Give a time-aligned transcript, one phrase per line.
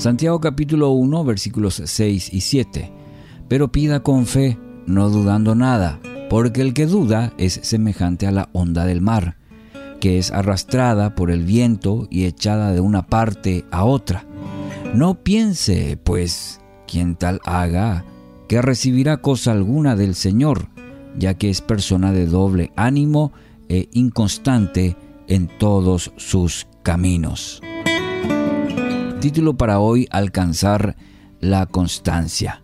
[0.00, 2.90] Santiago capítulo 1 versículos 6 y 7.
[3.48, 6.00] Pero pida con fe, no dudando nada,
[6.30, 9.36] porque el que duda es semejante a la onda del mar,
[10.00, 14.24] que es arrastrada por el viento y echada de una parte a otra.
[14.94, 18.06] No piense, pues, quien tal haga,
[18.48, 20.70] que recibirá cosa alguna del Señor,
[21.18, 23.32] ya que es persona de doble ánimo
[23.68, 24.96] e inconstante
[25.28, 27.60] en todos sus caminos.
[29.20, 30.96] Título para hoy, Alcanzar
[31.40, 32.62] la constancia.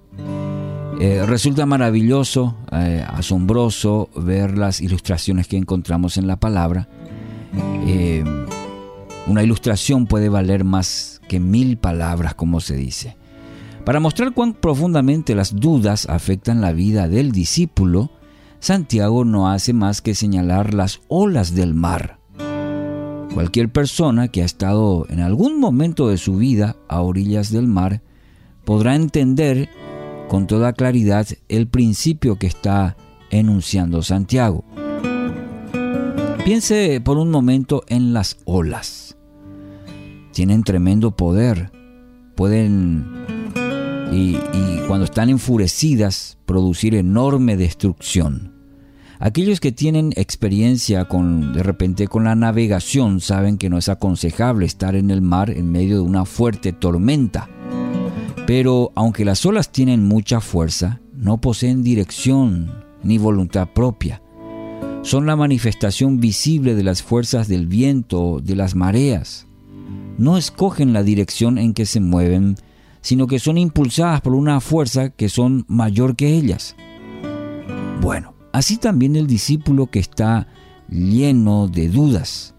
[0.98, 6.88] Eh, resulta maravilloso, eh, asombroso ver las ilustraciones que encontramos en la palabra.
[7.86, 8.24] Eh,
[9.26, 13.18] una ilustración puede valer más que mil palabras, como se dice.
[13.84, 18.12] Para mostrar cuán profundamente las dudas afectan la vida del discípulo,
[18.60, 22.18] Santiago no hace más que señalar las olas del mar.
[23.36, 28.00] Cualquier persona que ha estado en algún momento de su vida a orillas del mar
[28.64, 29.68] podrá entender
[30.30, 32.96] con toda claridad el principio que está
[33.28, 34.64] enunciando Santiago.
[36.46, 39.18] Piense por un momento en las olas.
[40.32, 41.70] Tienen tremendo poder.
[42.36, 43.04] Pueden,
[44.12, 44.38] y,
[44.88, 48.55] cuando están enfurecidas, producir enorme destrucción.
[49.18, 54.66] Aquellos que tienen experiencia con de repente con la navegación saben que no es aconsejable
[54.66, 57.48] estar en el mar en medio de una fuerte tormenta.
[58.46, 64.22] Pero aunque las olas tienen mucha fuerza, no poseen dirección ni voluntad propia.
[65.02, 69.46] Son la manifestación visible de las fuerzas del viento, de las mareas.
[70.18, 72.56] No escogen la dirección en que se mueven,
[73.00, 76.76] sino que son impulsadas por una fuerza que son mayor que ellas.
[78.00, 80.46] Bueno, Así también el discípulo que está
[80.88, 82.54] lleno de dudas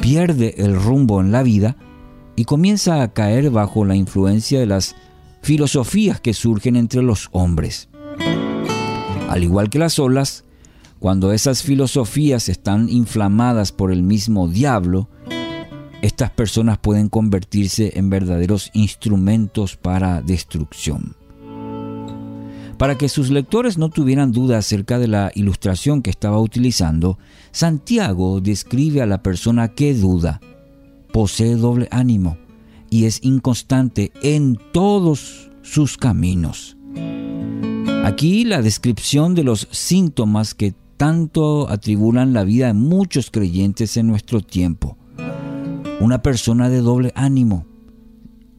[0.00, 1.76] pierde el rumbo en la vida
[2.36, 4.94] y comienza a caer bajo la influencia de las
[5.42, 7.88] filosofías que surgen entre los hombres.
[9.28, 10.44] Al igual que las olas,
[11.00, 15.08] cuando esas filosofías están inflamadas por el mismo diablo,
[16.02, 21.16] estas personas pueden convertirse en verdaderos instrumentos para destrucción.
[22.78, 27.18] Para que sus lectores no tuvieran duda acerca de la ilustración que estaba utilizando,
[27.50, 30.40] Santiago describe a la persona que duda,
[31.12, 32.36] posee doble ánimo
[32.90, 36.76] y es inconstante en todos sus caminos.
[38.04, 44.06] Aquí la descripción de los síntomas que tanto atribulan la vida de muchos creyentes en
[44.06, 44.96] nuestro tiempo.
[46.00, 47.66] Una persona de doble ánimo,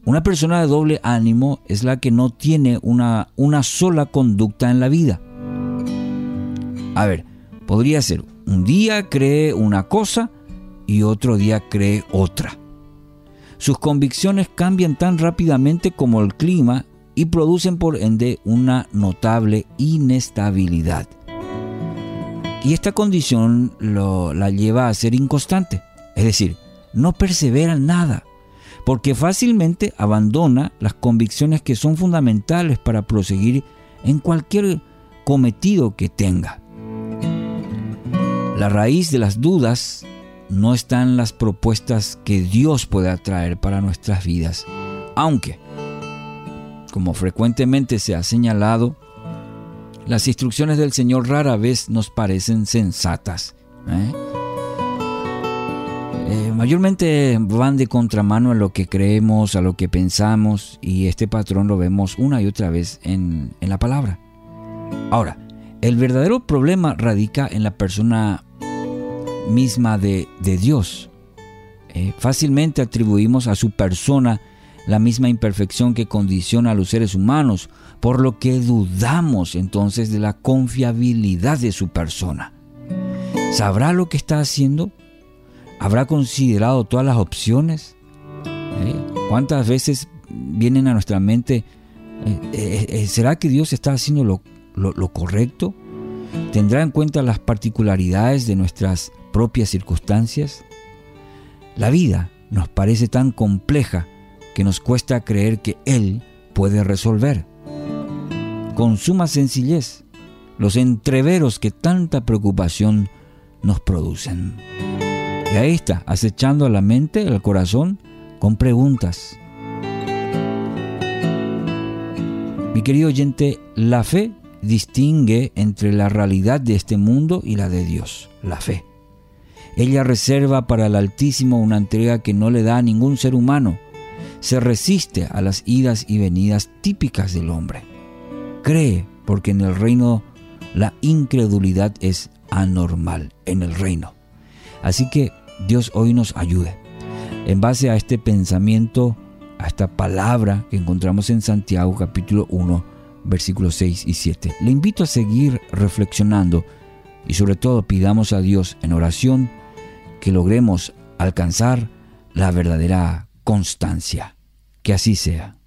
[0.08, 4.80] una persona de doble ánimo es la que no tiene una, una sola conducta en
[4.80, 5.20] la vida.
[6.94, 7.26] A ver,
[7.66, 10.30] podría ser, un día cree una cosa
[10.86, 12.56] y otro día cree otra.
[13.58, 21.06] Sus convicciones cambian tan rápidamente como el clima y producen por ende una notable inestabilidad.
[22.64, 25.82] Y esta condición lo, la lleva a ser inconstante,
[26.16, 26.56] es decir,
[26.94, 28.24] no persevera en nada
[28.88, 33.62] porque fácilmente abandona las convicciones que son fundamentales para proseguir
[34.02, 34.80] en cualquier
[35.26, 36.62] cometido que tenga.
[38.56, 40.06] La raíz de las dudas
[40.48, 44.64] no está en las propuestas que Dios puede traer para nuestras vidas,
[45.16, 45.60] aunque,
[46.90, 48.96] como frecuentemente se ha señalado,
[50.06, 53.54] las instrucciones del Señor rara vez nos parecen sensatas.
[53.86, 54.27] ¿eh?
[56.30, 61.26] Eh, mayormente van de contramano a lo que creemos, a lo que pensamos, y este
[61.26, 64.20] patrón lo vemos una y otra vez en, la palabra.
[65.10, 65.38] Ahora,
[65.80, 68.44] el verdadero problema radica en la persona
[69.48, 71.08] misma de, Dios.
[71.94, 74.38] Eh, fácilmente atribuimos a su persona
[74.86, 80.18] la misma imperfección que condiciona a los seres humanos, por lo que dudamos entonces de
[80.18, 82.52] la confiabilidad de su persona.
[83.50, 84.92] ¿Sabrá lo que está haciendo?
[85.80, 87.96] ¿Habrá considerado todas las opciones?
[88.44, 88.94] ¿Eh?
[89.28, 91.64] ¿Cuántas veces vienen a nuestra mente,
[92.24, 94.42] eh, eh, ¿será que Dios está haciendo lo,
[94.74, 95.74] lo correcto?
[96.52, 100.64] ¿Tendrá en cuenta las particularidades de nuestras propias circunstancias?
[101.76, 104.06] La vida nos parece tan compleja
[104.54, 106.22] que nos cuesta creer que Él
[106.54, 107.46] puede resolver.
[108.74, 110.04] Con suma sencillez,
[110.58, 113.08] los entreveros que tanta preocupación
[113.62, 114.56] nos producen.
[115.52, 117.98] Y ahí está, acechando a la mente, al corazón,
[118.38, 119.38] con preguntas.
[122.74, 127.84] Mi querido oyente, la fe distingue entre la realidad de este mundo y la de
[127.84, 128.84] Dios, la fe.
[129.76, 133.78] Ella reserva para el Altísimo una entrega que no le da a ningún ser humano.
[134.40, 137.82] se resiste a las idas y venidas típicas del hombre.
[138.62, 140.22] Cree porque en el reino
[140.74, 144.17] la incredulidad es anormal en el reino.
[144.82, 145.32] Así que
[145.66, 146.78] Dios hoy nos ayude.
[147.46, 149.16] En base a este pensamiento,
[149.58, 152.84] a esta palabra que encontramos en Santiago capítulo 1,
[153.24, 156.64] versículos 6 y 7, le invito a seguir reflexionando
[157.26, 159.50] y sobre todo pidamos a Dios en oración
[160.20, 161.90] que logremos alcanzar
[162.32, 164.36] la verdadera constancia.
[164.82, 165.57] Que así sea.